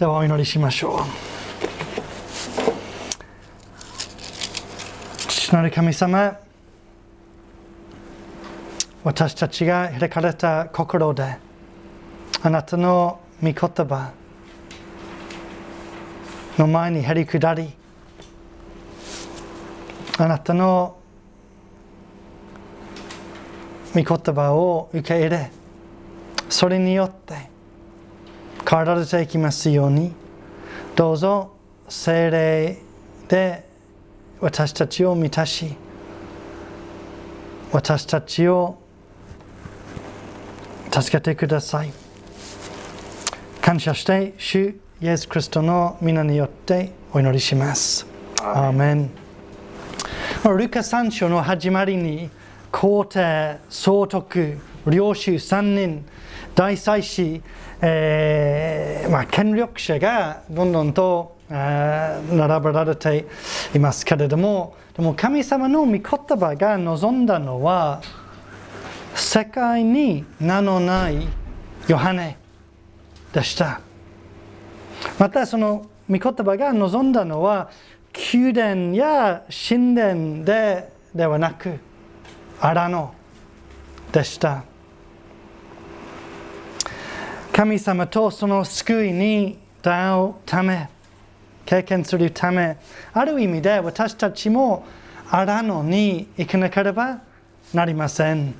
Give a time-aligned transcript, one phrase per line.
[0.00, 1.00] ではお祈りしましょう。
[5.28, 6.38] 父なる神様、
[9.04, 11.36] 私たちが開かれた心で、
[12.42, 14.12] あなたの御言葉
[16.56, 17.70] の前にへり下り、
[20.16, 20.96] あなたの
[23.94, 25.50] 御言葉を受け入れ、
[26.48, 27.49] それによって
[28.70, 30.12] 変わられていきますように、
[30.94, 31.56] どうぞ
[31.88, 32.78] 精霊
[33.26, 33.68] で
[34.38, 35.74] 私たちを満たし、
[37.72, 38.78] 私たちを
[40.92, 41.92] 助けてください。
[43.60, 48.06] 感謝して、主イエス・クリストの皆によってお祈りします。
[48.40, 49.10] アーメン。
[50.44, 52.30] ルカ3章の始まりに、
[52.70, 56.06] 皇帝、総督、領主3人、
[56.54, 57.42] 大祭司、
[57.82, 63.26] えーまあ、権力者がどんどんと並べられて
[63.74, 68.02] いますけれども、でも神様の御言葉が望んだのは、
[69.14, 71.26] 世界に名のない
[71.88, 72.36] ヨハネ
[73.32, 73.80] でした。
[75.18, 77.70] またその御言葉が望んだのは、
[78.32, 81.78] 宮殿や神殿でではなく、
[82.60, 83.14] 荒野
[84.12, 84.69] でした。
[87.52, 90.88] 神様とその救いに出会うため、
[91.66, 92.78] 経験するため、
[93.12, 94.84] ある意味で私たちも
[95.30, 97.20] 荒野に行かなければ
[97.74, 98.54] なりません。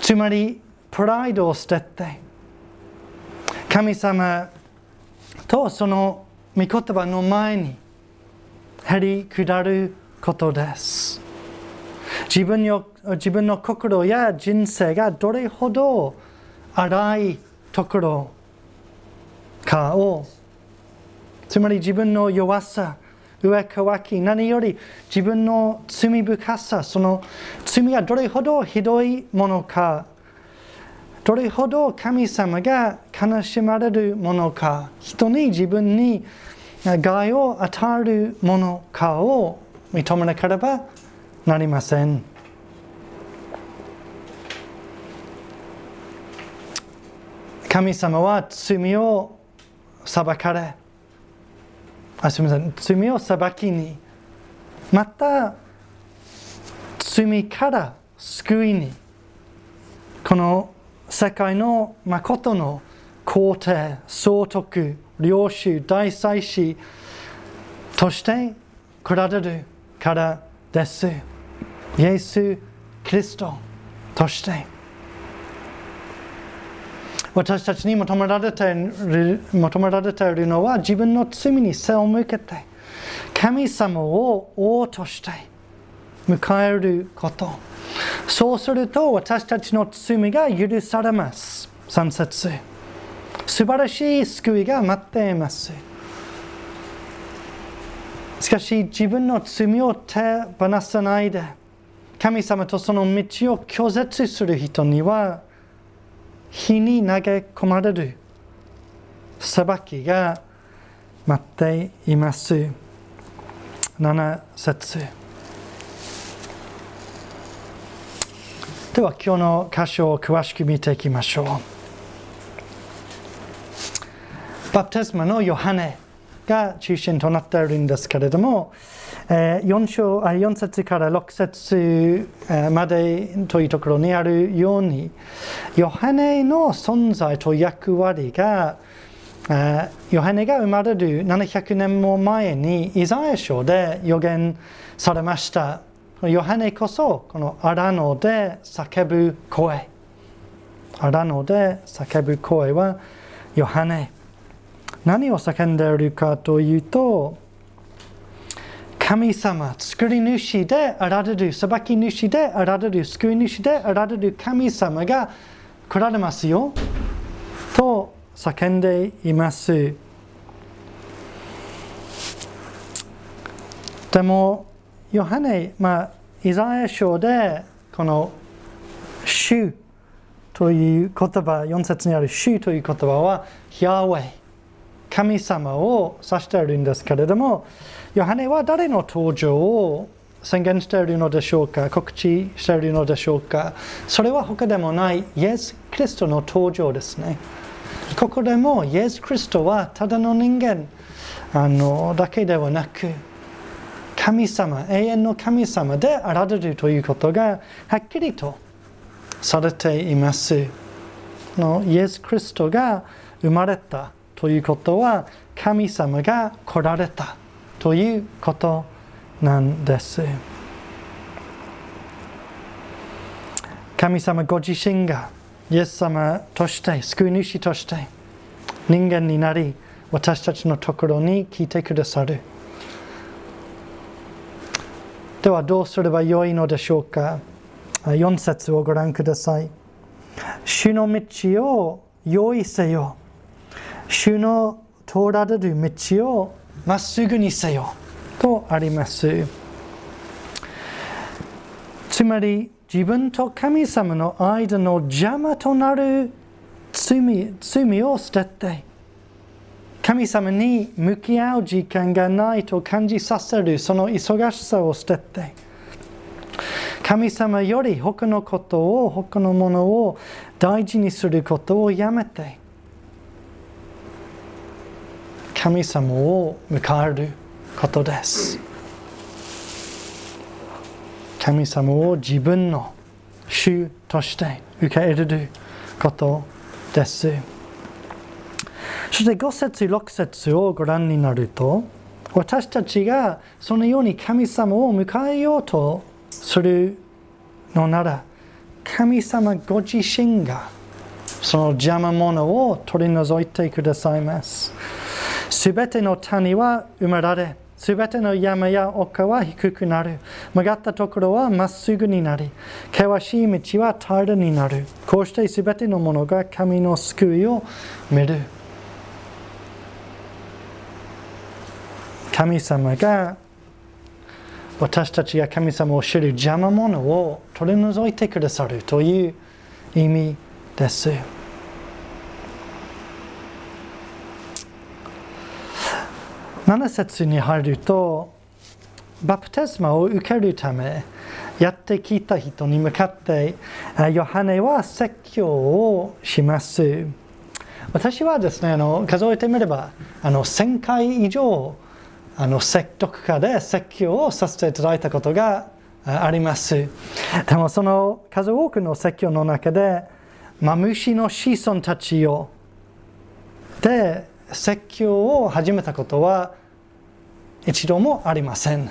[0.00, 2.20] つまり、プライドを捨てて、
[3.68, 4.50] 神様
[5.46, 7.76] とその御言葉の前に
[8.88, 11.20] 減り下ることです。
[12.24, 12.62] 自分
[13.04, 16.14] 自分の心や人生がどれほど
[16.74, 17.38] 荒い
[17.72, 18.30] ところ
[19.64, 20.26] かを
[21.48, 22.96] つまり自分の弱さ
[23.42, 27.22] 上乾き何より自分の罪深さその
[27.64, 30.06] 罪がどれほどひどいものか
[31.24, 36.24] どれほど神様が悲しまれるものか人に自分に
[36.84, 39.60] 害を与えるものかを
[39.92, 40.86] 認めなければ
[41.46, 42.31] なりません。
[47.72, 49.38] 神様は罪を
[50.04, 50.74] 裁かれ、
[52.20, 53.96] あすみません、罪を裁きに、
[54.92, 55.54] また
[56.98, 58.92] 罪から救いに、
[60.22, 60.70] この
[61.08, 62.82] 世界の誠の
[63.24, 66.76] 皇帝、総督、領主、大祭司
[67.96, 68.52] として
[69.02, 69.64] 来られる
[69.98, 71.06] からです。
[71.96, 72.58] イエス・
[73.02, 73.54] キリスト
[74.14, 74.71] として。
[77.34, 82.64] 私たちに求められている求められているのは自分の罪に背を向けて
[83.32, 85.30] 神様を王として
[86.28, 87.50] 迎えること。
[88.28, 91.68] そうすると私たちの罪が許されます。
[91.88, 92.50] 3節。
[93.46, 95.72] 素晴らしい救いが待っています。
[98.40, 100.20] しかし自分の罪を手
[100.58, 101.42] 放さないで
[102.18, 105.42] 神様とその道を拒絶する人には
[106.52, 108.16] 火に投げ込まれる
[109.40, 110.42] 裁きが
[111.26, 112.68] 待っています。
[113.98, 114.98] 7節
[118.94, 121.46] では今日の箇所を詳しく見ていきましょう。
[124.74, 125.96] バプテスマのヨハネ
[126.46, 128.72] が中心となっているんですけれども、
[129.28, 132.28] えー、4, 章4節から6節
[132.70, 135.10] までというところにあるように、
[135.76, 138.76] ヨハネの存在と役割が、
[140.10, 144.56] ヨハネが生まれる700年も前にイザヤ書で予言
[144.96, 145.82] されました。
[146.22, 149.88] ヨハネこそこの荒野で叫ぶ声。
[150.98, 152.98] 荒野で叫ぶ声は
[153.56, 154.12] ヨハネ。
[155.04, 157.41] 何を叫んでいるかというと、
[159.12, 165.28] 神様、作り主であられる、裁き主であられる、救い主であられる神様が
[165.86, 166.72] 来られますよ。
[167.76, 169.94] と叫んでいます。
[174.12, 174.64] でも、
[175.12, 176.10] ヨハネ、まあ、
[176.42, 177.62] イザヤ書で、
[177.94, 178.32] この、
[179.26, 179.74] 主
[180.54, 183.44] という言葉、4節にある主という言葉は、
[183.78, 184.42] ヤーウェイ。
[185.10, 187.66] 神様を指しているんですけれども、
[188.14, 190.08] ヨハネは誰の登場を
[190.42, 193.72] 宣言しているのでしょうか告知しているのでしょうか。
[194.06, 197.38] それは他でもないイエス・キリストの登場ですね。
[198.18, 200.86] ここでもイエス・クリストはただの人間
[201.54, 203.08] あのだけではなく
[204.14, 208.58] 神様永遠の神様であられるということがはっきりと
[209.40, 210.66] されています。
[211.56, 213.04] のイエス・クリストが
[213.40, 217.41] 生まれたということは神様が来られた。
[217.82, 218.84] ということ
[219.42, 220.22] なんです。
[223.96, 225.30] 神様ご自身が
[225.68, 228.06] イエス様として救い主として
[228.88, 229.74] 人間になり
[230.12, 232.38] 私たちのところに来てくださる。
[235.42, 237.40] ではどうすればよいのでしょうか。
[238.04, 239.68] 4節をご覧ください。
[240.64, 243.16] 主の道を用意せよ。
[244.06, 247.94] 主の通られる道をまっすぐにせよ。
[248.38, 249.46] とあります。
[252.10, 256.30] つまり自分と神様の間の邪魔となる
[256.92, 258.84] 罪罪を捨てて
[260.02, 265.54] 神様に向き合う時間がないと感じさせるその忙しさを捨てて
[267.02, 270.18] 神様より他のことを他のものを
[270.58, 272.58] 大事にすることをやめて
[275.62, 277.28] 神様を迎える
[277.80, 278.58] ことです。
[281.38, 282.92] 神様を自分の
[283.46, 285.48] 主として受け入れる
[286.00, 286.42] こと
[286.92, 287.32] です。
[289.12, 291.84] そして5節6節をご覧になると
[292.34, 296.98] 私たちがそのように神様を迎えようとする
[297.72, 298.24] のなら
[298.82, 300.68] 神様ご自身が
[301.24, 304.72] その邪魔者を取り除いてくださいます。
[305.52, 310.20] すべての谷は埋められすべての山や丘は低くなる。
[310.54, 312.48] 曲がったところはまっすぐになり、
[312.92, 314.86] 険しい道は平らになる。
[315.04, 317.64] こうしてすべてのものが神の救いを
[318.08, 318.38] 見る。
[322.32, 323.36] 神様が
[324.78, 329.34] 私たちが神様を知る邪魔者を取り除いてくださるという
[329.96, 330.36] 意味
[330.76, 331.10] です。
[336.66, 338.32] 7節に入ると
[339.22, 341.04] バプテスマを受けるため
[341.58, 343.54] やってきた人に向かって
[344.12, 347.06] ヨハネは説教をします。
[347.92, 349.90] 私はですねあの数えてみれば
[350.22, 351.74] あの1000回以上
[352.36, 355.68] あの説得家で説教をさせていただいたことが
[356.04, 356.88] あります。
[357.46, 360.04] でもその数多くの説教の中で
[360.60, 362.48] マムシの子孫たちを
[363.80, 366.54] で説教を始めたことは
[367.66, 368.90] 一度もありません。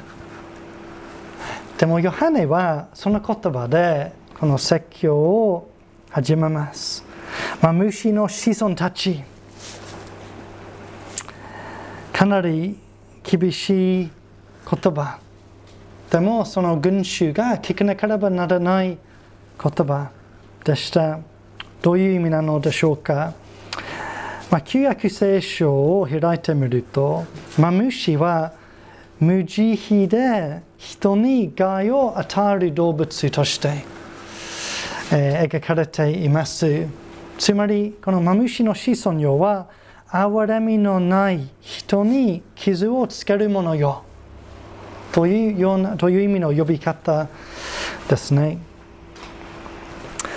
[1.78, 5.72] でもヨハネはその言葉でこの説教を
[6.10, 7.04] 始めます、
[7.62, 9.24] まあ、虫の子孫たち。
[12.13, 12.78] かなり
[13.24, 14.12] 厳しい
[14.69, 15.19] 言葉。
[16.12, 18.98] でもその群衆が聞かなければならない
[19.62, 20.12] 言葉
[20.63, 21.19] でした。
[21.81, 23.34] どういう意味なのでしょうか？
[24.51, 27.24] まあ、旧約聖書を開いてみると、
[27.57, 28.51] マムシは
[29.18, 33.86] 無慈悲で人に害を与える動物として、
[35.13, 36.86] えー、描かれています。
[37.38, 39.69] つまり、このマムシの子孫よは、
[40.09, 44.03] 憐れみのない人に傷をつけるものよ。
[45.13, 47.29] というようなという意味の呼び方
[48.10, 48.58] ですね。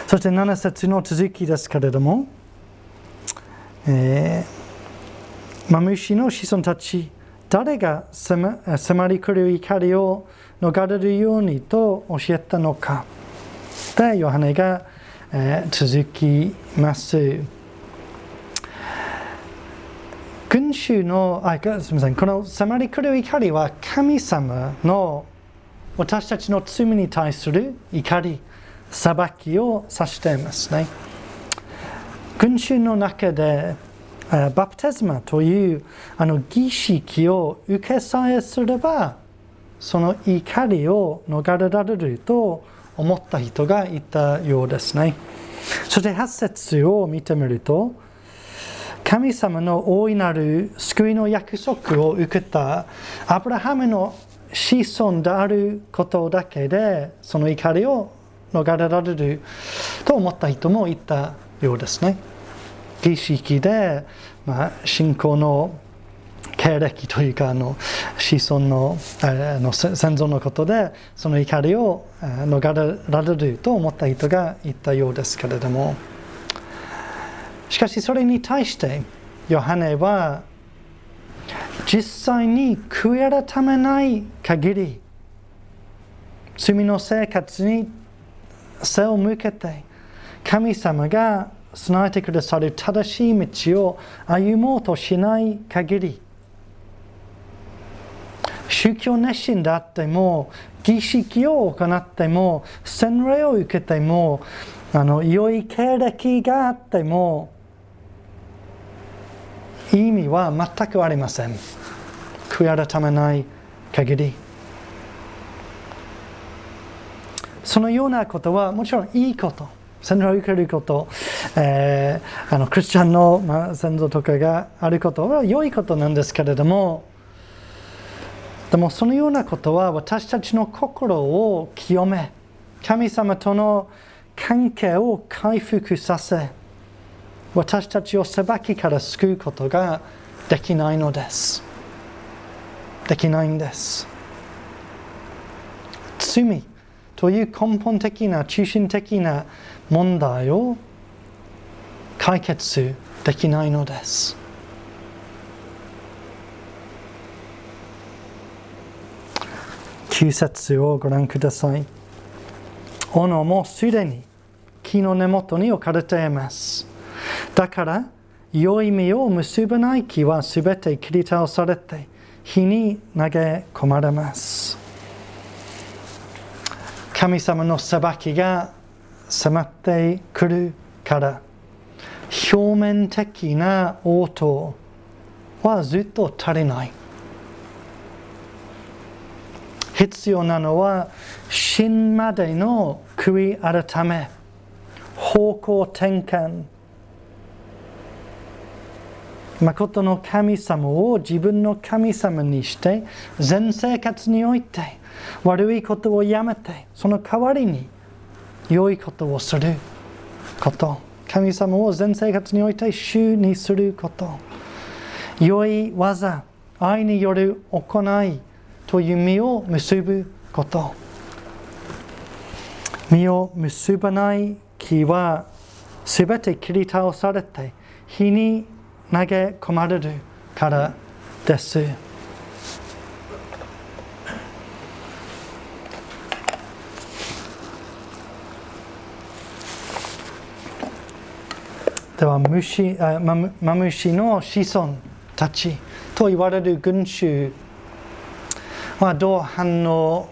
[0.06, 2.28] そして7節の続きですけれども、
[3.86, 7.10] えー、マムシの子孫たち
[7.50, 10.26] 誰が迫り来る怒りを
[10.60, 13.04] 逃れるようにと教えたのか。
[13.96, 14.86] で、ヨハネが、
[15.32, 17.40] えー、続きます。
[20.48, 25.26] 群衆の、あ、すみません、この迫り来る怒りは神様の
[25.96, 28.40] 私たちの罪に対する怒り、
[28.90, 30.86] 裁きを指していますね。
[32.38, 33.76] 群衆の中で
[34.30, 35.84] バプテスマという
[36.16, 39.16] あの儀式を受けさえすれば
[39.78, 42.64] その怒りを逃れられると
[42.96, 45.14] 思った人がいたようですね。
[45.84, 47.94] そして8節を見てみると
[49.02, 52.86] 神様の大いなる救いの約束を受けた
[53.26, 54.14] アブラハムの
[54.52, 58.12] 子孫であることだけでその怒りを
[58.52, 59.40] 逃れられる
[60.04, 62.16] と思った人もいたようですね。
[63.02, 64.04] 儀式で、
[64.46, 65.78] まあ、信仰の
[66.56, 67.76] 経歴というかあの
[68.18, 75.94] 子孫のあの先祖のことでその怒りを逃れられると思った人がいたようですけれども
[77.68, 79.02] しかしそれに対して
[79.48, 80.42] ヨハネは
[81.86, 85.00] 実際に悔い改めない限り
[86.56, 87.88] 罪の生活に
[88.82, 89.82] 背を向けて
[90.44, 96.20] 神様が備えてくださる正しい道を歩もうとしない限り
[98.68, 100.50] 宗教熱心であっても
[100.82, 104.42] 儀式を行っても洗礼を受けても
[104.92, 107.52] あの良い経歴があっても
[109.92, 111.54] 意味は全くありません。
[112.48, 113.44] 悔い改めない
[113.92, 114.32] 限り。
[117.62, 119.68] そのようなことはもちろんいいこと。
[120.04, 121.08] 洗礼を受けること、
[121.56, 127.04] えー、あのクリスチャンの、まあ、先祖とかがあることは良いことなんですけれども
[128.70, 132.32] でもそのようなことは私たちの心を清め
[132.84, 133.88] 神様との
[134.36, 136.50] 関係を回復させ
[137.54, 140.02] 私たちを裁きから救うことが
[140.50, 141.62] できないのです。
[143.08, 144.08] できないんです。
[146.18, 146.64] 罪
[147.16, 149.46] という根本的な中心的な
[149.90, 150.76] 問題を
[152.18, 154.44] 解決できないのです
[160.14, 161.84] 9節をご覧ください。
[163.12, 164.22] 斧もすでに
[164.80, 166.86] 木の根元に置かれています。
[167.52, 168.04] だから、
[168.52, 172.06] 良い実を結ばない木はすべて切り倒されて、
[172.44, 174.78] 火に投げ込まれます。
[177.12, 178.72] 神様の裁きが
[179.28, 181.40] 迫ってくるから、
[182.52, 184.74] 表面的な応答
[185.62, 186.92] はずっと足りない。
[189.94, 191.08] 必要なのは
[191.48, 194.28] 真までの悔い改め
[195.16, 196.64] 方向転換
[199.60, 203.04] 誠の神様を自分の神様にして
[203.38, 204.98] 全生活において
[205.44, 207.88] 悪いことをやめてその代わりに
[208.70, 209.74] 良いことをする
[210.60, 210.98] こと。
[211.28, 214.38] 神様を全生活において主にすること。
[215.40, 216.44] 良い技
[216.78, 218.40] 愛による行い
[218.86, 220.94] という実を結ぶこと。
[223.10, 225.46] 実を結ばない木は
[226.04, 227.72] すべて切り倒されて
[228.06, 228.66] 火に
[229.10, 230.12] 投げ込まれる
[230.54, 230.94] から
[231.46, 232.03] です。
[242.24, 244.94] では虫あマムシの子孫
[245.36, 245.76] たち
[246.14, 247.52] と言われる群衆。
[248.98, 250.30] はどう反応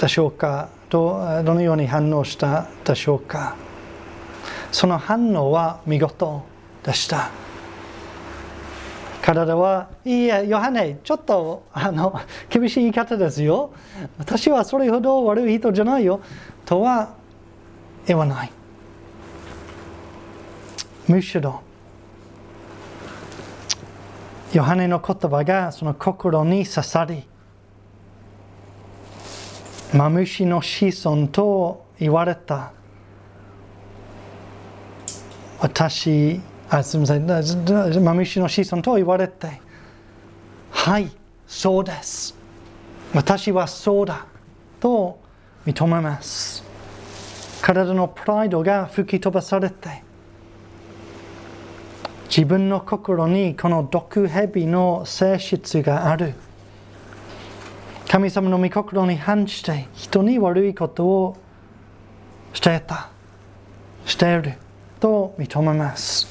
[0.00, 0.68] でしょうか？
[0.88, 3.56] どどのように反応したでしょうか？
[4.70, 6.44] その反応は見事
[6.84, 7.30] でした。
[9.22, 13.72] 彼らはいいえヨハネちょっとあの 厳しい言い方ですよ。
[14.18, 16.20] 私はそれほど悪い人じゃないよ。
[16.64, 17.14] とは
[18.06, 18.52] 言わない。
[21.10, 21.60] むしろ
[24.52, 27.24] ヨハネの言葉がその心に刺さり
[29.92, 32.72] マムシの子孫と言われた
[35.58, 39.60] 私あすみませんマムシの子孫と言われて
[40.70, 41.10] はい
[41.48, 42.36] そうです
[43.12, 44.26] 私はそうだ
[44.78, 45.18] と
[45.66, 46.62] 認めます
[47.62, 50.08] 体のプライドが吹き飛ばされて
[52.30, 56.34] 自分の心にこの毒蛇の性質がある。
[58.08, 61.36] 神様の御心に反して人に悪いことを
[62.52, 63.10] していた
[64.04, 64.54] している
[65.00, 66.28] と認めます。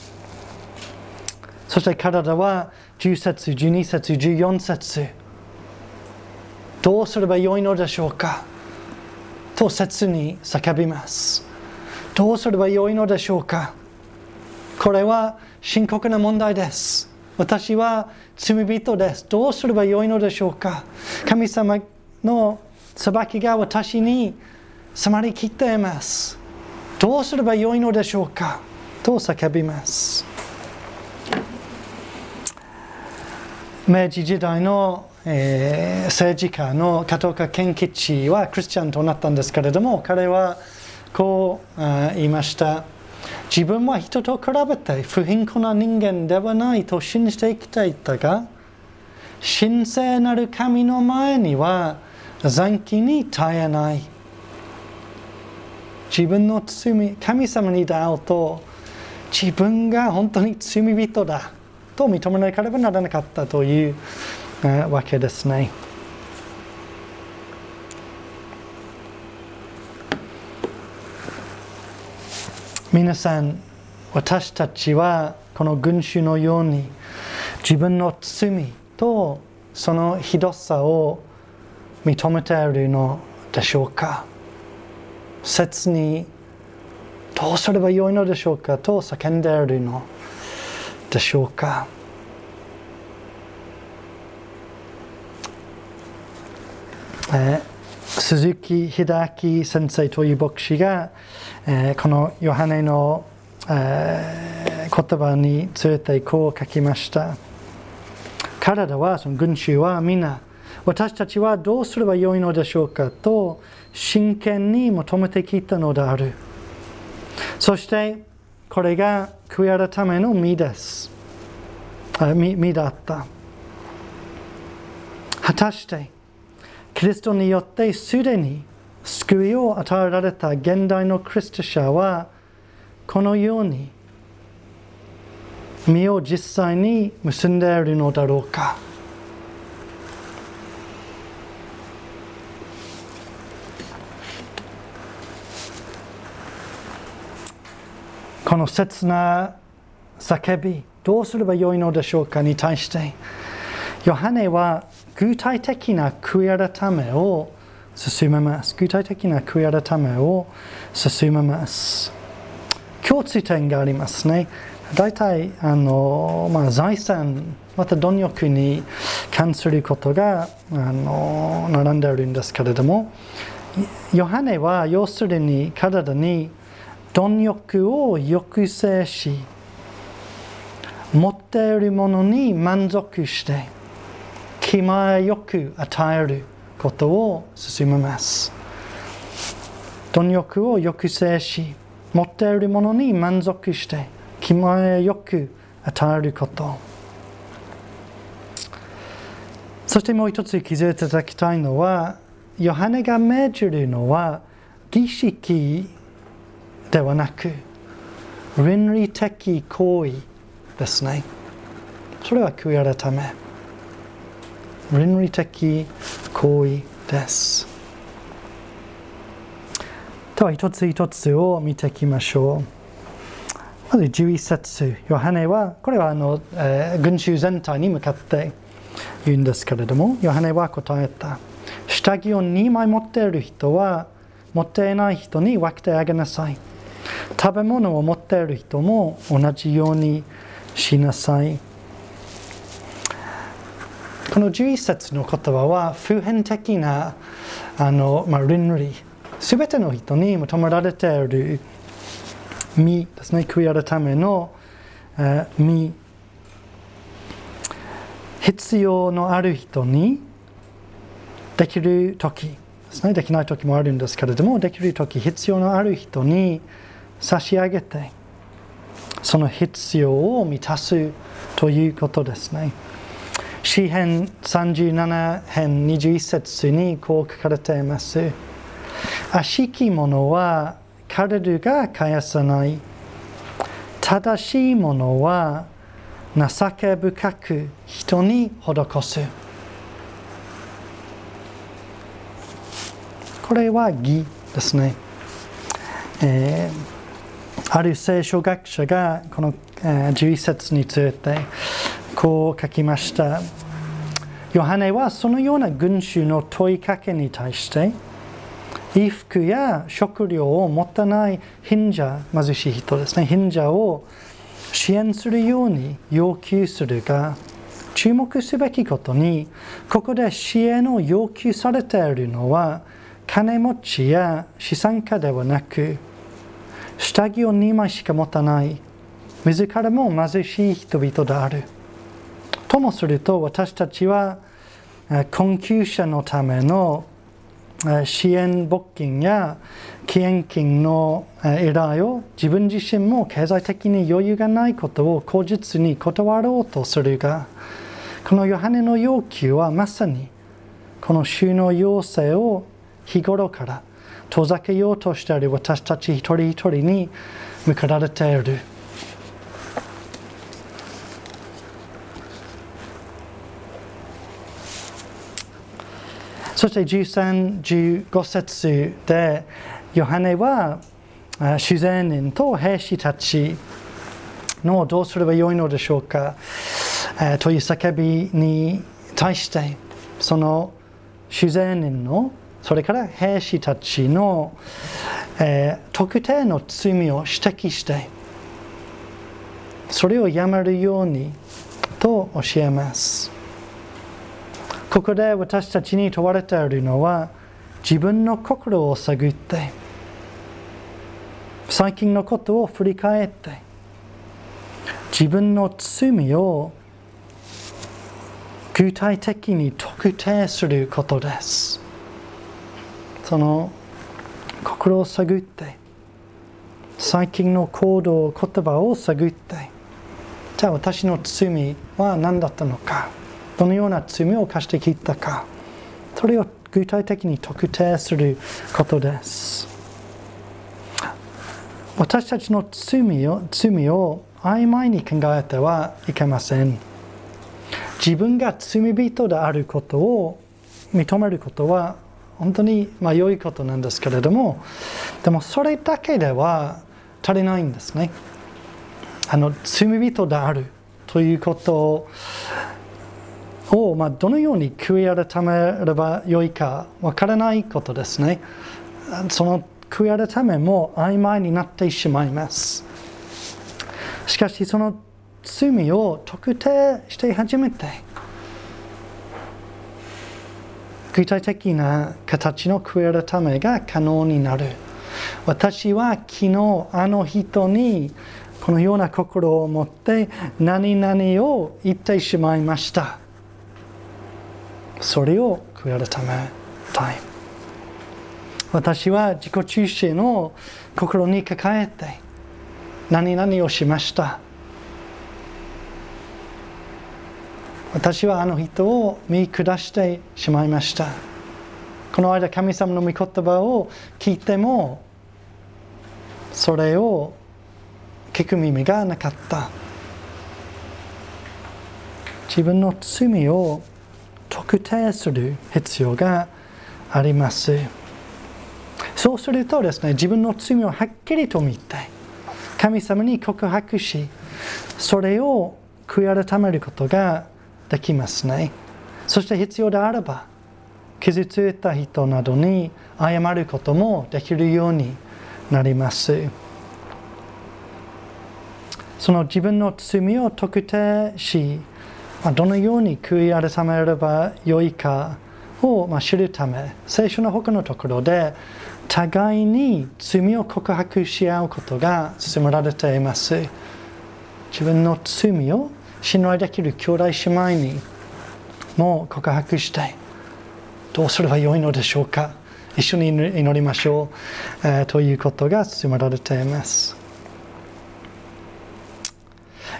[1.68, 5.08] そして体は10節12節14節
[6.82, 8.46] どうすればよいのでしょうか？
[9.58, 11.46] と切に叫びます。
[12.16, 13.74] どうすればよいのでしょうか？
[14.82, 19.26] これは深刻な問題です私は罪人です。
[19.30, 20.84] どうすればよいのでしょうか
[21.26, 21.78] 神様
[22.22, 22.60] の
[22.98, 24.34] 裁きが私に
[24.94, 26.38] 迫りきっています。
[27.00, 28.60] どうすればよいのでしょうか
[29.02, 30.26] と叫びます。
[33.88, 40.58] 明治時代の、えー、政治家の加藤健吉はクリスチャンとなったんですけれども彼は
[41.14, 42.84] こう言いました。
[43.50, 48.46] 自分は人と比べて不貧困な人間ではないと信じて生きていたが、
[49.42, 51.98] 神聖なる神の前には
[52.44, 54.02] 残機に耐えない。
[56.10, 58.64] 自分の罪、神様に出会うと、
[59.32, 61.52] 自分が本当に罪人だ
[61.96, 63.96] と認めなければならなかったという
[64.90, 65.70] わけですね。
[72.92, 73.62] 皆さん
[74.16, 76.86] 私たちはこの群衆のように
[77.62, 78.66] 自分の罪
[78.98, 79.42] と
[79.76, 81.22] そのひどさを
[82.04, 83.20] 認めているの
[83.52, 84.26] でしょうか？
[85.44, 86.26] 切に
[87.36, 90.02] どうすればよいのでしょうかと叫んでいるの
[91.12, 91.86] でしょうか？
[97.32, 97.62] え、
[98.20, 99.06] 鈴木秀
[99.44, 101.10] 明先生という牧師が、
[101.66, 103.26] えー、このヨハネの、
[103.70, 107.38] えー、言葉についてこう書きました
[108.60, 110.42] 彼らはその群衆はみんな
[110.86, 113.62] 私たちはどうすればよいのでしょうかと
[113.94, 116.34] 真剣に求めてきたのである
[117.58, 118.26] そして
[118.70, 121.10] これが悔い改めの身です
[122.36, 123.26] 身身だった
[125.42, 126.19] 果たして
[127.00, 128.62] キリストによってすでに
[129.06, 132.28] 救いを与えられた現代のクリスト者は
[133.08, 133.90] このように
[135.88, 138.76] 身を実際に結んでいるのだろうか
[148.44, 149.56] この切な
[150.20, 153.14] 叫びどうすればよいのでしょうかに対して
[154.04, 154.86] ヨハネは
[155.20, 157.52] 具体的な悔い改めを
[157.94, 158.74] 進めます。
[158.80, 160.48] 具体的な悔い改めを
[160.94, 162.14] 進めます。
[163.06, 164.48] 共通点がありますね。
[164.96, 167.44] 大体あの、まあ、財産
[167.76, 168.82] また貪欲に
[169.30, 173.12] 関することがあの並んでいるんですけれども
[174.14, 176.50] ヨハネは要するに体に
[177.12, 179.38] 貪欲を抑制し
[181.14, 183.79] 持っているものに満足して
[184.70, 186.44] 気前よく与える
[186.78, 188.52] ことを進めます。
[190.12, 191.74] 貪欲を抑制し
[192.14, 194.06] 持っているものに満足して
[194.40, 195.50] 気前よく
[195.84, 196.78] 与えること。
[199.88, 202.20] そしてもう一つ気づいていただきたいのは
[202.60, 204.44] ヨハネが命じるのは
[204.92, 205.90] 儀式
[206.92, 207.52] ではなく
[208.56, 210.14] 倫理的行為
[210.78, 211.24] ですね。
[212.24, 213.49] それは悔い改め。
[214.92, 215.86] 倫理的
[216.34, 217.68] 行為です。
[220.36, 222.80] では一つ一つを見ていきましょう。
[223.92, 228.52] まず11節、ヨハネは、これはあの、えー、群衆全体に向かって
[229.26, 231.38] 言うんですけれども、ヨハネは答えた。
[231.88, 234.08] 下着を2枚持っている人は、
[234.56, 236.58] 持っていない人に分けてあげなさい。
[237.40, 240.24] 食べ物を持っている人も同じように
[240.74, 241.60] しなさい。
[244.34, 247.16] この11節の言葉は普遍的な
[247.78, 248.94] あの、まあ、倫理。
[249.40, 251.60] すべての人に求められている
[252.78, 253.42] 身ですね。
[253.48, 254.52] 悔い改めの、
[255.18, 255.94] えー、身
[258.42, 260.20] 必要のある人に
[261.58, 262.56] できる時で
[262.92, 263.14] すね。
[263.14, 266.62] できない時もあるんですけれどもできる時必要のある人に
[267.20, 268.12] 差し上げて
[269.24, 271.10] その必要を満たす
[271.56, 272.72] ということですね。
[273.64, 278.32] 詩編37編21節にこう書かれています。
[279.32, 282.80] 悪しき者は彼らが返さない。
[284.02, 285.66] 正しい者は
[286.36, 289.20] 情け深く人に施す。
[293.48, 294.94] これは義ですね。
[296.22, 301.40] えー、ある聖書学者がこの、えー、11節について
[302.20, 303.40] こう書きました。
[304.52, 307.94] ヨハネはそのような群衆の問いかけに対して
[308.94, 314.04] 衣服や食料を持たない貧者、貧しい人ですね、貧者を
[314.74, 317.38] 支援するように要求するが、
[317.96, 319.48] 注目すべきことに、
[319.90, 322.82] ここで支援を要求されているのは、
[323.28, 325.98] 金持ちや資産家ではなく、
[326.98, 328.78] 下着を2枚しか持たない、
[329.46, 331.79] 自らも貧しい人々である。
[332.70, 334.38] ともすると私たちは
[335.32, 337.04] 困窮者のための
[338.06, 339.58] 支援募金や
[340.08, 347.48] 義援金の依頼を自分自身も経済的に余裕がないことを口実に断ろうとするが
[348.24, 350.28] このヨハネの要求はまさに
[351.02, 352.66] この収納要請を
[353.06, 353.82] 日頃から
[354.30, 357.10] 遠ざけようとしている私たち一人一人に
[357.66, 358.60] 向けられている。
[366.60, 367.62] そして13、
[368.12, 369.46] 15節で、
[369.94, 370.82] ヨハネは
[371.58, 373.56] 主税人と兵士たち
[374.66, 376.36] のどうすればよいのでしょうか、
[377.40, 378.84] という叫びに
[379.16, 379.78] 対して、
[380.20, 380.74] その
[381.30, 384.52] 主税人のそれから兵士たちの、
[385.94, 388.10] 特定の罪を指摘して
[389.90, 391.32] それをやめるように
[392.00, 393.39] と教えます
[394.90, 397.30] ここで私たちに問われているのは
[397.84, 399.72] 自分の心を探って
[401.70, 403.62] 最近のことを振り返って
[405.12, 406.72] 自分の罪を
[408.74, 411.82] 具体的に特定することです。
[413.26, 413.72] その
[414.64, 415.78] 心を探って
[416.98, 419.70] 最近の行動言葉を探って
[420.58, 423.19] じゃあ私の罪は何だったのか。
[423.60, 425.44] どのような罪を犯してきたか
[426.16, 428.38] それを具体的に特定する
[428.76, 429.68] ことです。
[431.98, 436.78] 私たちの罪を罪を曖昧に考えてはいけません。
[437.98, 440.42] 自分が罪人であることを
[440.94, 441.98] 認めることは
[442.38, 444.64] 本当にまあ良いことなんですけれども
[445.24, 446.80] でもそれだけでは
[447.22, 448.10] 足りないんですね。
[449.28, 450.68] あの罪人である
[451.10, 452.10] ということを、
[453.96, 458.40] まあ、どのように悔い改めればよいかわからないことですね。
[459.30, 462.84] その悔い改めも曖昧になってしまいます。
[464.26, 464.96] しかしその
[465.44, 467.86] 罪を特定して初めて
[471.14, 474.66] 具体的な形の悔い改めが可能になる。
[475.46, 478.12] 私は昨日あの人に
[478.62, 480.30] このような心を持って
[480.60, 483.20] 何々を言ってしまいました。
[485.02, 486.50] それを悔い改め
[486.94, 487.16] たい。
[488.72, 490.52] 私は自己中心の
[490.96, 492.20] 心に抱えて
[493.10, 494.40] 何々をしました。
[497.94, 501.08] 私はあの人を見下してしまいました。
[502.14, 505.02] この間神様の御言葉を聞いても
[506.52, 507.34] それを
[508.34, 509.70] 聞く耳がなかった。
[512.48, 513.82] 自分の罪を
[514.50, 516.48] 特定する必要が
[517.12, 517.78] あります。
[519.16, 521.96] そうするとですね自分の罪をはっきりと見て
[522.78, 524.28] 神様に告白し
[524.98, 527.48] それを悔い改めることが
[527.88, 528.72] できますね。
[529.28, 530.46] そして必要であれば
[531.20, 535.14] 傷ついた人などに謝ることもできるように
[535.70, 536.50] なります。
[539.20, 541.82] その自分の罪を特定し
[542.56, 545.38] どのように悔い改めればよいか
[545.82, 548.54] を知るため聖書の他のところで
[549.10, 553.68] 互いに罪を告白し合うことが進められています。
[554.72, 555.90] 自分の罪を
[556.22, 558.00] 信頼できる兄弟姉妹に
[558.98, 560.16] も告白して
[561.12, 562.54] どうすればよいのでしょうか。
[562.96, 564.30] 一緒に祈りましょ
[564.84, 567.16] う、えー、ということが進められています。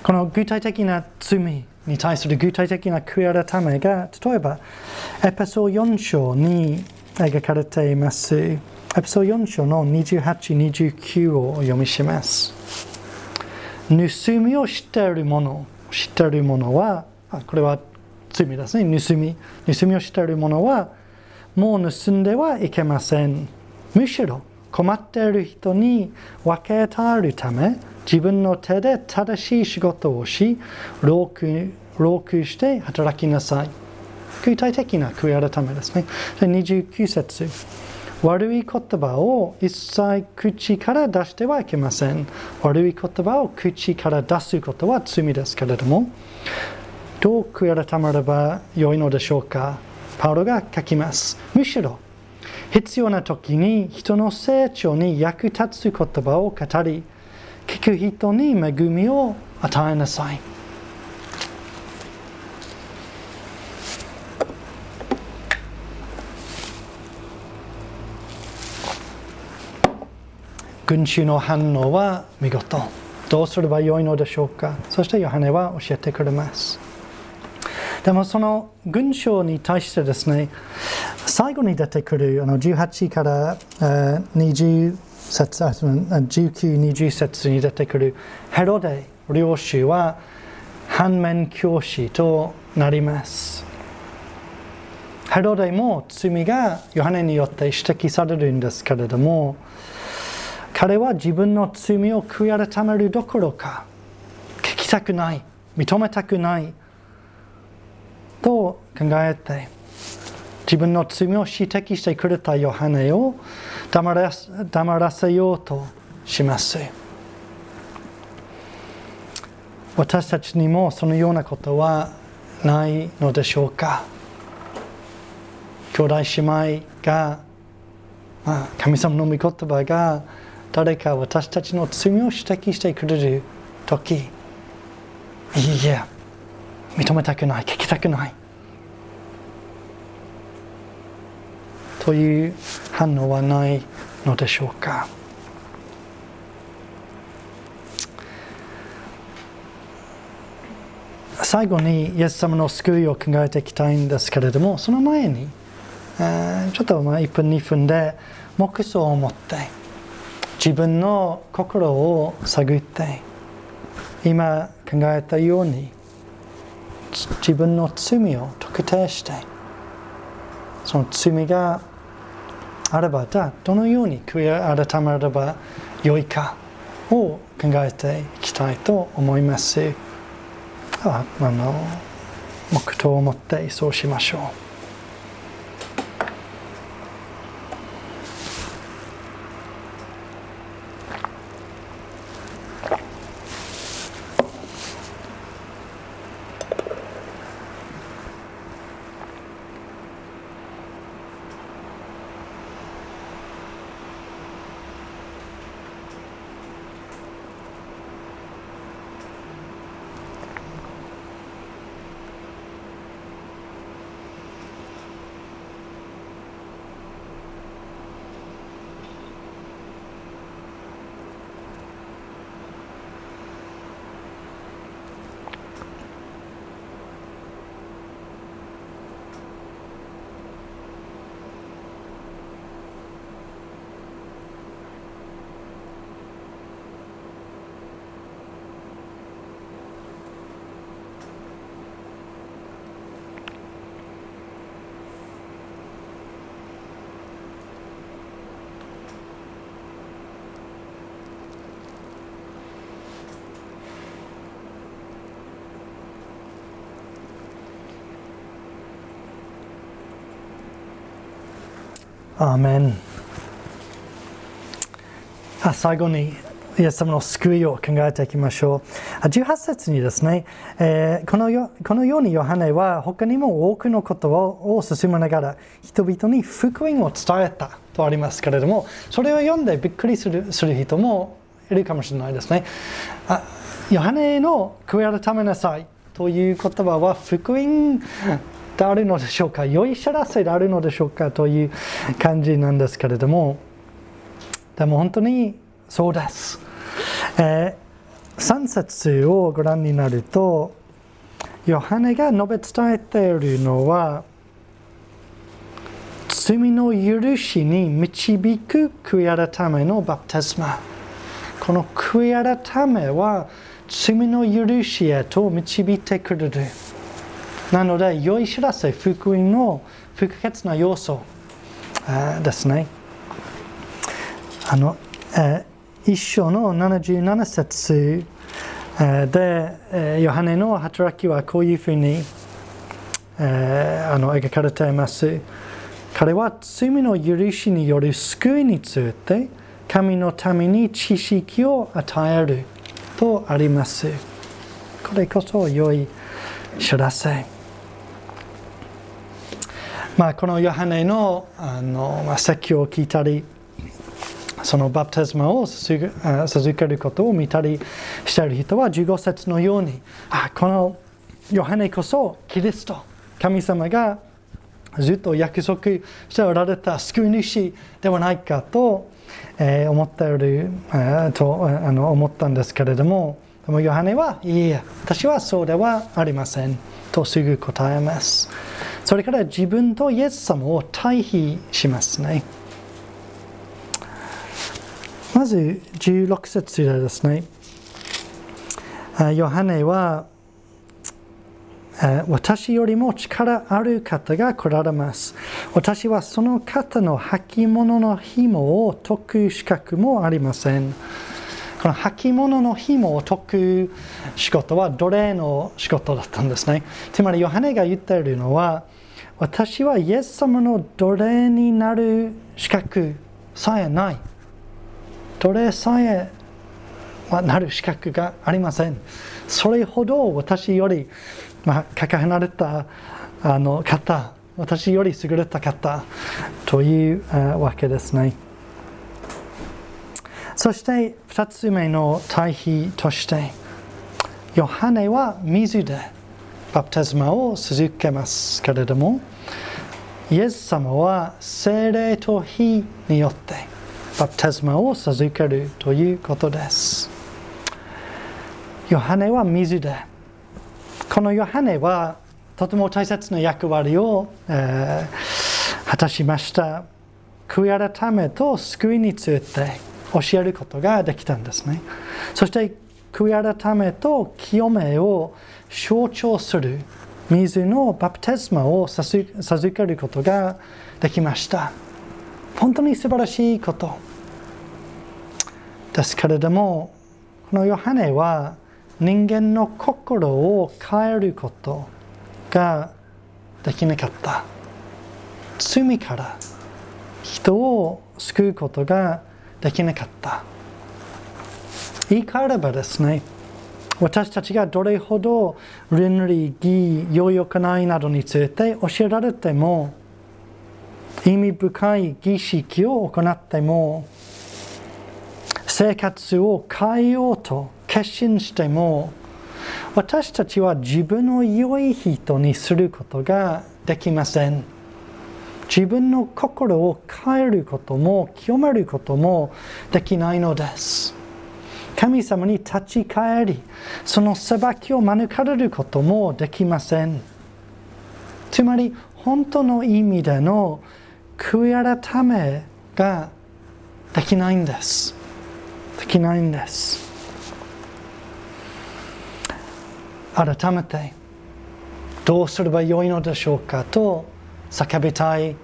[0.04, 4.60] この具体的な罪に対する具体的な悔い改めが例えば
[5.24, 6.84] エペソ4章に
[7.16, 8.60] 描かれていますエ
[8.96, 10.22] ペソ4章の28、
[10.72, 12.54] 29を読みします
[13.90, 13.96] 盗
[14.40, 17.06] みを知っている者知っているものは、
[17.48, 17.80] これは
[18.30, 19.36] 罪ですね、盗み。
[19.66, 20.90] 盗みを知っているものは、
[21.56, 23.48] もう盗んではいけません。
[23.96, 26.12] むしろ困っている人に
[26.44, 30.58] 分け与えるため、自分の手で正しい仕事をし、
[31.02, 33.70] 労苦労苦して働きなさい。
[34.44, 36.06] 具体的な悔い改めですね。
[36.40, 37.50] 29節
[38.22, 42.28] 悪い言葉を一切口から出してはいけません。
[42.62, 46.10] 悪い言葉を口から出すことは罪ですけれども、
[47.22, 49.78] どう悔い改めればよいのでしょうか？
[50.18, 51.38] パウロが書きます。
[51.54, 51.98] むしろ、
[52.72, 57.04] 必要な時に人の成長に役立つ言葉を語り、
[57.68, 60.40] 聞く人に恵みを与えなさい。
[70.86, 72.82] 群衆の反応は見事。
[73.30, 74.76] どうすればよいのでしょうか？
[74.90, 76.89] そしてヨハネは教えてくれます。
[78.04, 80.50] でもその群衆に対してですね
[81.26, 83.58] 最後に出てくるあの18から
[84.36, 88.16] 20節1920節に出てくる
[88.52, 90.18] ヘロデ領主は
[90.88, 93.64] 反面教師となります。
[95.30, 99.56] ヘロデも罪がヨハネによって指摘されるんですけれども
[100.74, 103.86] 彼は自分の罪を悔い改めるどころか
[104.64, 105.44] 聞きたくない
[105.78, 106.74] 認めたくない
[108.42, 109.68] と考えて
[110.66, 113.36] 自分の罪を指摘してくれたヨハネを
[113.92, 114.32] 黙ら
[114.70, 115.86] 黙らせようと
[116.26, 116.78] します。
[119.98, 122.12] 私たちにもそのようなことは
[122.64, 124.04] ないのでしょうか。
[125.94, 127.40] 兄弟姉妹が、
[128.46, 130.24] まあ、神様の御言葉が
[130.72, 133.42] 誰か私たちの罪を指摘してくれる
[133.86, 136.19] 時いいえ。
[137.00, 138.34] 認めたくない聞きたくない。
[142.02, 142.54] という
[142.92, 143.82] 反応はない
[144.26, 145.08] のでしょうか。
[151.42, 155.48] 最後にイエス様の救いを考えていきたいんですけれどもその前に、
[156.20, 158.16] えちょっとまあ1分2分で
[158.58, 159.56] 目想を持って
[160.58, 163.22] 自分の心を探って
[164.26, 165.90] 今考えたように
[167.12, 169.34] 自分の罪を特定して
[170.86, 171.82] その罪が
[172.92, 173.26] あれば
[173.64, 175.56] どのように悔い改めれば
[176.04, 176.56] よいか
[177.12, 179.94] を考えていきたいと思います。
[181.04, 181.74] あの
[182.72, 184.69] 黙祷を持ってそうしましょう。
[262.42, 262.94] アーメン
[265.62, 266.34] あ最後に
[266.80, 268.82] イエス様の救いを考えていきましょ
[269.22, 269.28] う。
[269.28, 270.46] 18節にですね、
[270.80, 281.38] えー、このよこのようにヨハネは他にも多くのことを進めながら人々に福音を伝えたとありますけれどもそれを読んでびっくりするする人も
[281.70, 282.64] いるかもしれないですね。
[283.28, 283.44] あ
[283.92, 288.00] ヨハネの悔い改めなさいという言葉は福音
[288.80, 291.72] であるのでしょうか良い知らせであるのでしょうかという
[292.18, 293.58] 感じなんですけれども
[294.78, 296.60] でも本当にそうです、
[297.38, 300.74] えー、3節をご覧になると
[301.66, 304.24] ヨハネが述べ伝えているのは
[306.30, 310.80] 罪の許しに導く悔い改めのバプテスマ。
[311.60, 313.50] この悔い改めは
[313.88, 316.62] 罪の許しへと導いてくれる。
[317.72, 319.82] なので、良い知らせ、福音の
[320.16, 321.22] 不可欠な要素
[322.44, 322.88] ですね。
[324.68, 324.98] あの、
[325.38, 325.66] え
[326.06, 328.26] 一章の77節
[328.98, 332.24] で、ヨハネの働きはこういうふうに、
[333.40, 335.40] えあの描かれています。
[336.16, 339.48] 彼は罪の許しによる救いについて
[339.88, 342.66] 神のために知識を与える
[343.18, 344.12] とあります。
[345.04, 346.08] これこそ良い
[346.80, 347.59] 知らせ。
[350.20, 353.42] まあ、このヨハネのあの、まあ、説教を聞いたり
[354.64, 357.80] そのバプテスマを授けることを見たり
[358.26, 360.98] している人は15節のようにあこの
[361.54, 362.98] ヨハネこそキリスト
[363.42, 364.20] 神様が
[364.98, 365.84] ずっと約束
[366.28, 369.10] しておられた救い主ではないかと、
[369.58, 376.78] え、思っている、え、とあの思ったんですけれどもでもヨハネはいいえ私はそうではありません
[377.14, 378.50] とすぐ答えます。
[379.10, 382.44] それから自分とイエス様を対比しますね。
[385.34, 387.44] まず16節ですね、
[389.36, 390.28] ヨハネは、
[392.28, 395.34] 私よりも力ある方が来られます。
[395.74, 400.94] 私はその方の履物の紐を解く資格もありません。
[401.82, 403.92] この履物の紐を解く
[404.36, 406.84] 仕事は奴隷の仕事だったんですね。
[407.12, 408.84] つまり、ヨハネが言っているのは、
[409.40, 413.16] 私はイエス様の奴隷になる資格
[413.56, 414.18] さえない。
[415.40, 416.30] 奴隷さえ
[417.30, 418.98] はなる資格がありません。
[419.48, 421.08] それほど私より、
[421.64, 422.86] まあ、かけ離れた
[423.42, 426.04] あの方、私より優れた方
[426.66, 428.34] というわけですね。
[430.58, 433.52] そして2つ目の対比として、
[434.56, 436.19] ヨハネは水で
[436.74, 439.20] バプテスマを続けますけれども、
[440.30, 443.56] イエス様は精霊と火によって
[444.20, 447.10] バプテスマを授けるということです。
[448.88, 449.96] ヨハネは水で、
[451.12, 452.18] このヨハネは
[452.56, 456.84] とても大切な役割を、えー、果たしました。
[457.48, 459.80] 悔い改めと救いについて
[460.14, 461.82] 教えることができたんですね。
[462.36, 462.76] そして
[463.12, 465.34] 悔い改めと清めを
[465.70, 466.80] 象徴する
[467.30, 470.58] 水のバプテスマを授けることが
[471.00, 471.72] できました。
[472.60, 473.98] 本当に素晴らしいこと。
[475.94, 476.94] ですけれども、
[477.52, 478.56] このヨハネは
[479.00, 481.88] 人間の心を変えること
[482.50, 482.92] が
[483.64, 484.44] できなかった。
[485.60, 486.38] 罪から
[487.22, 489.22] 人を救うことが
[489.62, 490.44] できなかった。
[492.10, 493.22] 言い換えればですね、
[494.00, 495.58] 私たちがどれほど
[495.92, 499.94] 倫理、義、良い行いなどについて教えられても、
[501.26, 504.08] 意味深い儀式を行っても、
[505.68, 509.12] 生活を変えようと決心しても、
[509.96, 514.64] 私たちは自分の良い人にすることができません。
[515.68, 519.52] 自分の心を変えることも清めることも
[519.92, 521.19] できないのです。
[521.96, 523.62] 神様に立ち返り、
[524.06, 527.22] その裁きを免れることもできません。
[528.52, 530.82] つまり、本当の意味での
[531.38, 532.64] 悔い改め
[532.96, 533.30] が
[534.14, 535.14] できないんです。
[536.00, 537.10] できないんです。
[540.34, 541.14] 改めて、
[542.24, 544.26] どうすればよいのでしょうかと
[544.72, 545.56] 叫びたい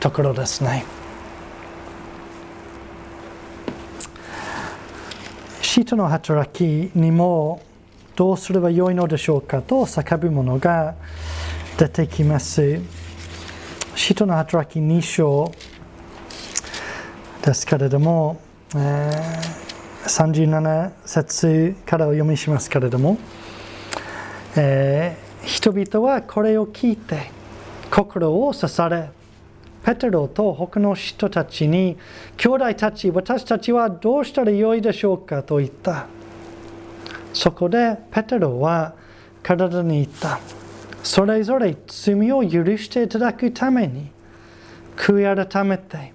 [0.00, 1.01] ところですね。
[5.74, 7.62] 使徒の働きにも
[8.14, 10.96] どうすればよいのでしょうかと叫ぶものが
[11.78, 12.78] 出てきます。
[13.94, 15.50] 使徒の働き2章
[17.42, 18.38] ですけれども、
[18.76, 23.16] えー、37節からお読みしますけれども、
[24.56, 27.30] えー、人々はこれを聞いて
[27.90, 29.08] 心を刺され
[29.84, 31.96] ペテロと他の人たちに、
[32.36, 36.06] 兄弟たち、私たちはどうしたらよいでしょうかと言った。
[37.32, 38.94] そこでペテロは
[39.42, 40.38] 体に言った。
[41.02, 44.10] それぞれ罪を許していただくために、
[44.96, 46.12] 悔い改めて、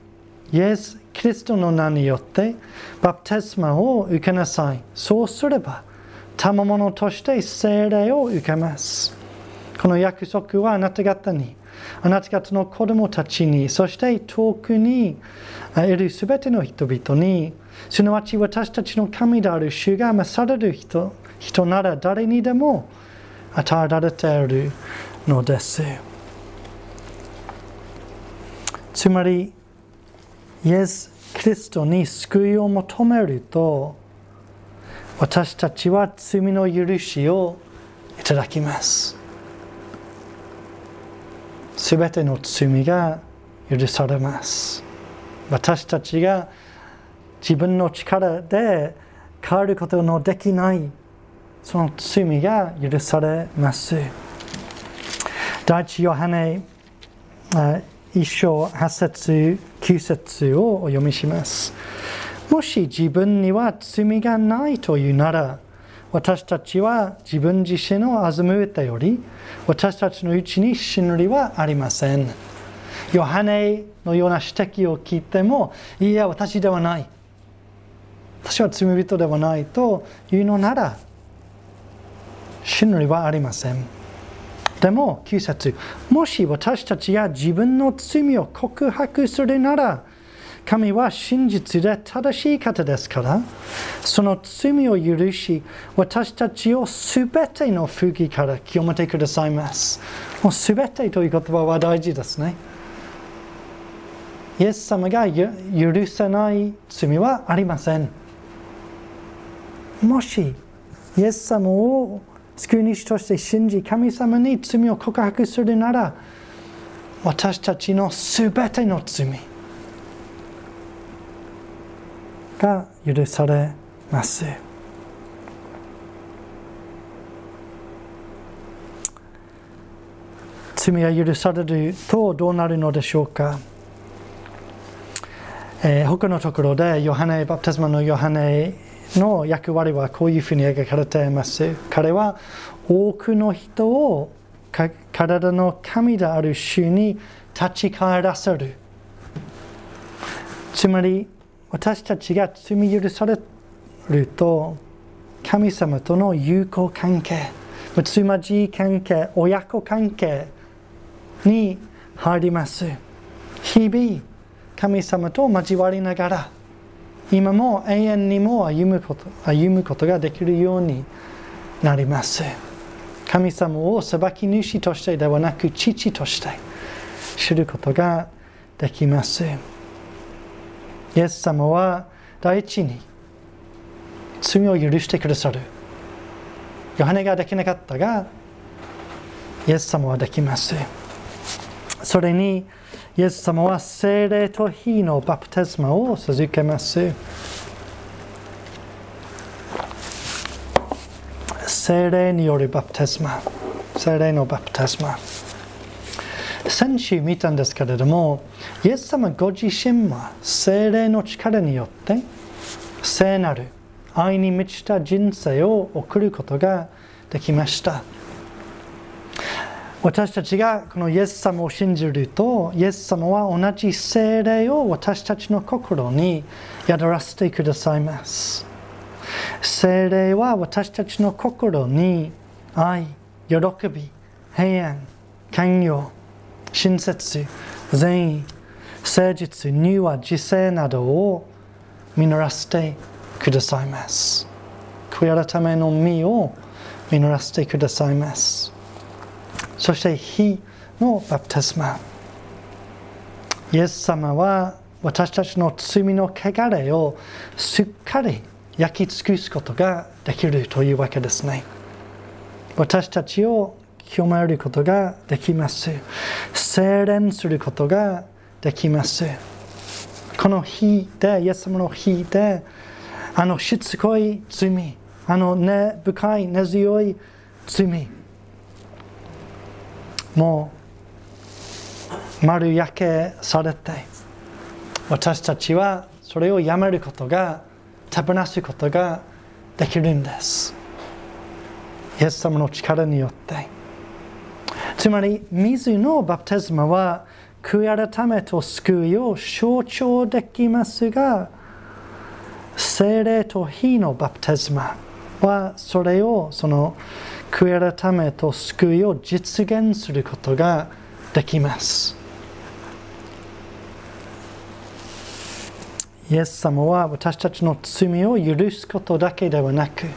[0.53, 2.56] イエス・キリストの名によって
[3.01, 4.80] バプテスマを受けなさい。
[4.95, 5.84] そうすれば、
[6.38, 9.17] 賜物として聖霊を受けます。
[9.82, 11.56] この約束はあなた方に
[12.02, 15.18] あなた方の子供たちに、そして遠くに
[15.76, 17.54] いるすべての人々に、
[17.90, 22.90] すなわち私たちの神である主が勝れる人人なら誰にでも
[23.54, 24.72] 与えられている
[25.28, 25.84] のです。
[28.94, 29.54] つまり、
[30.66, 33.96] イエス・キリストに救いを求めると、
[35.20, 37.58] 私たちは罪の許しを
[38.20, 39.16] いただきます。
[41.78, 43.20] すべての罪が
[43.70, 44.84] 許されます。
[45.50, 46.50] 私たちが
[47.40, 48.95] 自分の力で
[49.41, 50.89] 変わることのできない
[51.64, 53.95] その罪が許されます。
[55.66, 56.62] 第一ヨハネ
[58.14, 61.74] 一章八節九節をお読みします。
[62.49, 65.60] もし自分には罪がないというなら、
[66.12, 69.20] 私たちは自分自身を欺いてより、
[69.68, 72.28] 私たちのうちに真理はありません。
[73.14, 77.05] ヨハネのような指摘を聞いても、いや、私ではない。
[78.43, 80.97] 私は罪人ではないというのなら、
[82.64, 83.86] 真理はありません。
[84.80, 85.76] でも、9節
[86.10, 90.03] もし私たちが自分の罪を告白するなら、
[90.68, 93.41] 神は真実で正しい方ですから、
[94.01, 95.63] その罪を許し、
[95.95, 100.01] 私たちをすべての不義から清めてくださいます。
[100.43, 102.53] もうすべてという言葉は大事ですね。
[104.59, 108.09] イエス様が許せない罪はありません。
[110.01, 110.53] もし、
[111.18, 112.22] イエス様を
[112.57, 116.13] 救い主として信じ、神様に罪を告白するなら、
[117.24, 119.28] 私たちのすべての罪
[122.58, 123.72] が許され
[124.12, 124.45] ます。
[130.76, 133.60] 罪が許されるとどうなるのでしょうか、
[135.84, 138.74] えー、他のところでヨハネバプテスマのヨハネ
[139.16, 141.76] の役割はこういうふうに描かれています。
[141.89, 142.39] 彼は
[142.88, 144.32] 多くの人を
[144.72, 147.18] 体の神である主に
[147.53, 148.76] 立ち返らせる。
[150.74, 151.28] つまり
[151.70, 153.38] 私たちが罪許され
[154.09, 154.78] ると
[155.43, 157.51] 神様との友好関係
[158.03, 160.47] つまじい関係親子関係
[161.45, 161.78] に
[162.15, 162.86] 入ります。
[163.63, 164.22] 日々
[164.76, 166.49] 神様と交わりながら
[167.32, 171.03] 今も永遠にも歩むこと歩むことができるように
[171.84, 172.43] なります。
[173.28, 176.49] 神様を裁き主としてではなく父として
[177.36, 178.30] 知ることが
[178.78, 179.43] できます。
[181.18, 182.05] イエス様は
[182.41, 183.01] 第一に
[184.39, 185.59] 罪を許してくださる。
[186.99, 188.28] ヨハネができなかったが
[189.68, 190.76] イエス様はできます。
[192.03, 192.68] それに
[193.18, 197.11] イエス様は聖霊と火のバプテスマを授けます。
[201.65, 203.41] 聖霊によるバプテスマ。
[203.95, 205.18] 聖霊のバプテスマ。
[206.70, 208.43] 先週見たんですけれども
[208.84, 212.18] イエス様ご自身は聖霊の力によって
[213.01, 213.68] 聖なる
[214.13, 216.89] 愛に満ちた人生を送ることが
[217.30, 218.03] できました。
[220.03, 226.43] 私たちがこのイエス様を信じるとイエス様は同じ聖霊を私たちの心に
[226.88, 228.65] 宿らせてくださいます。
[229.61, 232.32] 聖霊は私たちの心に
[232.74, 233.07] 愛、
[233.49, 233.57] 喜
[233.89, 234.09] び、
[234.55, 234.99] 平安、
[235.51, 236.11] 寛容、
[236.78, 237.47] 親切、
[237.91, 238.43] 善意、
[239.03, 241.49] 誠実、乳和、自制などを
[242.15, 242.95] 実らせて
[243.39, 244.47] くださいます。
[245.09, 246.53] 悔い改めの実を
[247.11, 248.71] 実らせてくださいます。
[249.80, 250.59] そして火
[251.01, 251.97] のバプテスマ。
[253.71, 257.17] イエス様は私たちの罪の汚れを
[257.55, 258.43] すっかり
[258.78, 261.63] 焼き尽くすことができるというわけですね。
[262.75, 263.75] 私たちを
[264.10, 265.91] 清めることができます。
[266.53, 268.26] 精錬することが
[268.62, 269.26] できます。
[270.38, 272.64] この日で、イエス様の日で、
[273.36, 274.95] あのしつこい罪、
[275.28, 277.16] あの根深い根強い
[277.68, 278.08] 罪、
[280.36, 280.72] も
[282.41, 283.91] う丸焼けされて、
[285.10, 287.64] 私たちはそれをやめることが
[288.10, 289.22] 手放すことが
[289.76, 290.74] できるんです。
[292.20, 293.76] イエス様の力によって。
[294.96, 297.26] つまり、水のバプテスマは、
[297.62, 301.50] 悔い改めと救いを象徴できますが、
[302.76, 304.96] 精霊と火のバプテスマ
[305.42, 306.96] は、それを、その
[307.52, 310.88] 悔い改めと救いを実現することが
[311.34, 312.16] できます。
[316.30, 320.08] イエス様は私たちの罪を許すことだけではなく、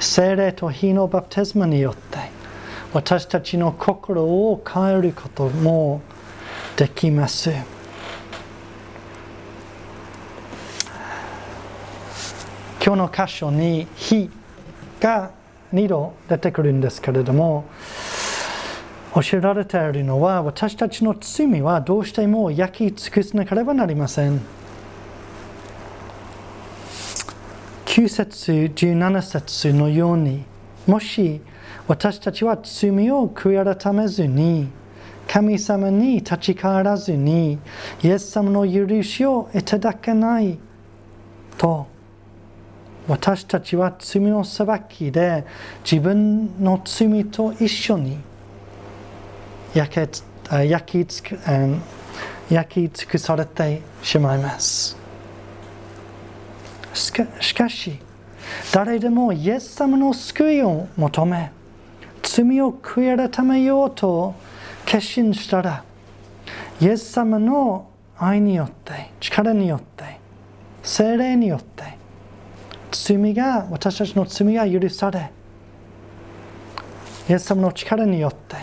[0.00, 2.09] 精霊と火のバプテスマによって
[2.92, 6.00] 私たちの心を変えることも
[6.76, 7.50] できます。
[12.84, 14.30] 今日の箇所に火
[15.00, 15.30] が
[15.72, 17.66] 2度出てくるんですけれども
[19.14, 24.40] 教えられているのは私たちの罪はどうしても焼き尽くさなければなりません。
[27.84, 30.44] 9節17節のように
[30.86, 31.40] もし
[31.88, 34.68] 私たちは罪を悔い改めずに
[35.26, 37.58] 神様に立ち返らずに
[38.02, 40.58] イエス様の許しをいただけない
[41.56, 41.86] と
[43.06, 45.44] 私たちは罪の裁きで
[45.82, 48.18] 自分の罪と一緒に
[49.74, 50.08] 焼け
[50.66, 51.38] 焼きつく
[52.50, 54.96] 焼き尽くされてしまいます。
[56.92, 57.98] しかしかし、
[58.72, 61.52] 誰でもイエス様の救いを求め、
[62.22, 64.34] 罪を悔い改めようと
[64.86, 65.84] 決心したら、
[66.80, 70.18] イエス様の愛によって力によって
[70.82, 71.84] 精霊によって
[72.90, 75.30] 罪が私たちの罪が許され
[77.28, 78.56] イエス様の力によって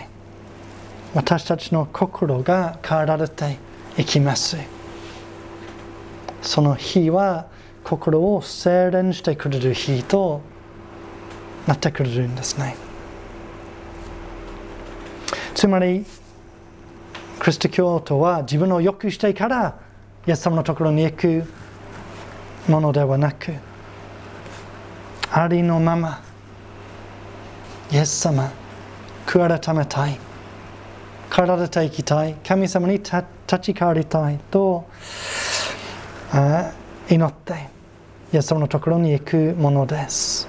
[1.13, 3.57] 私たちの心が変えられて
[3.97, 4.57] いきます。
[6.41, 7.47] その日は
[7.83, 10.41] 心を精錬してくれる日と
[11.65, 12.86] なってくれるんですね。
[15.57, 16.05] つまり
[17.39, 19.79] クリスト教徒は自分を良くしてから
[20.27, 21.45] イエス様のところに行く
[22.69, 23.53] ものではなく
[25.31, 26.21] ありのまま
[27.91, 28.51] イエス様
[29.25, 30.19] 悔改めたい
[31.27, 33.23] 体でいきたい神様に立
[33.59, 34.87] ち変わりたいと
[37.09, 37.53] 祈って
[38.31, 40.47] イエス様のところに行くものです。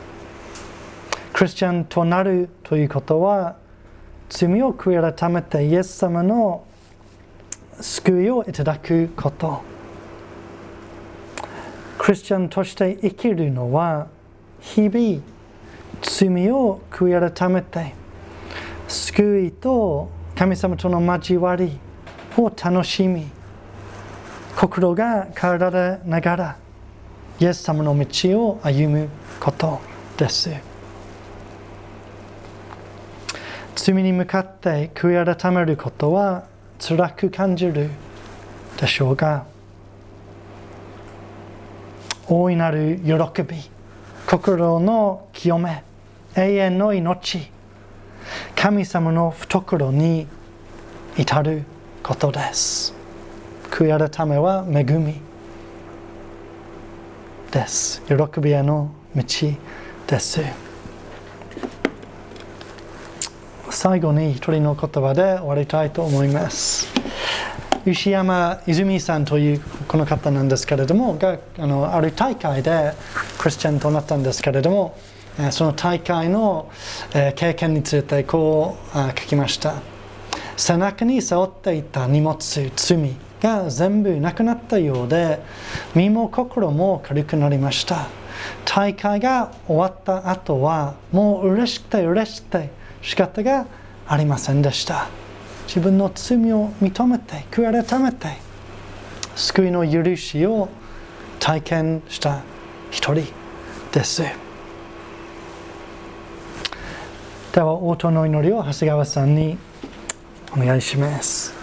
[1.32, 3.56] クリスチャンとなるということは
[4.28, 6.64] 罪を悔い改めてイエス様の
[7.80, 9.62] 救いをいただくこと。
[11.98, 14.06] クリスチャンとして生きるのは
[14.60, 15.22] 日々
[16.00, 17.94] 罪を悔い改めて
[18.86, 21.78] 救いと神様との交わり
[22.36, 23.26] を楽しみ
[24.56, 26.56] 心が変えられながら
[27.40, 29.08] イエス様の道を歩む
[29.38, 29.80] こと
[30.16, 30.67] です。
[33.78, 36.44] 罪に向かって悔い改めることは
[36.80, 37.90] 辛く感じる
[38.76, 39.46] でしょうが
[42.26, 43.56] 大いなる喜び
[44.26, 45.84] 心の清め
[46.34, 47.50] 永遠の命
[48.56, 50.26] 神様の懐に
[51.16, 51.62] 至る
[52.02, 52.92] ことです。
[53.70, 55.20] 悔い改めは恵み
[57.52, 58.02] です。
[58.06, 59.22] 喜びへの道
[60.08, 60.67] です。
[63.80, 66.88] 最後に一人の言葉で終わりたいと思います。
[67.86, 72.92] 牛山泉さんというこの方なんですけれどもがあのある大会で
[73.38, 74.98] クリスチャンとなったんですけれども
[75.52, 76.72] その大会の
[77.36, 79.74] 経験についてこう書きました。
[80.56, 85.40] 背中に背負っていた荷物罪が全部なくなったようで
[85.94, 88.08] 身も心も軽くなりました。
[88.64, 93.66] 大会が終わった後はもう嬉しくて嬉しくて仕方が
[94.06, 95.08] ありませんでした。
[95.66, 98.38] 自分の罪を認めて悔い改めて
[99.36, 100.70] 救いの許しを
[101.38, 102.42] 体験した
[102.90, 103.26] 一人
[103.92, 104.22] です。
[107.52, 109.58] では応答の祈りを長谷川さんに
[110.52, 111.57] お願いします。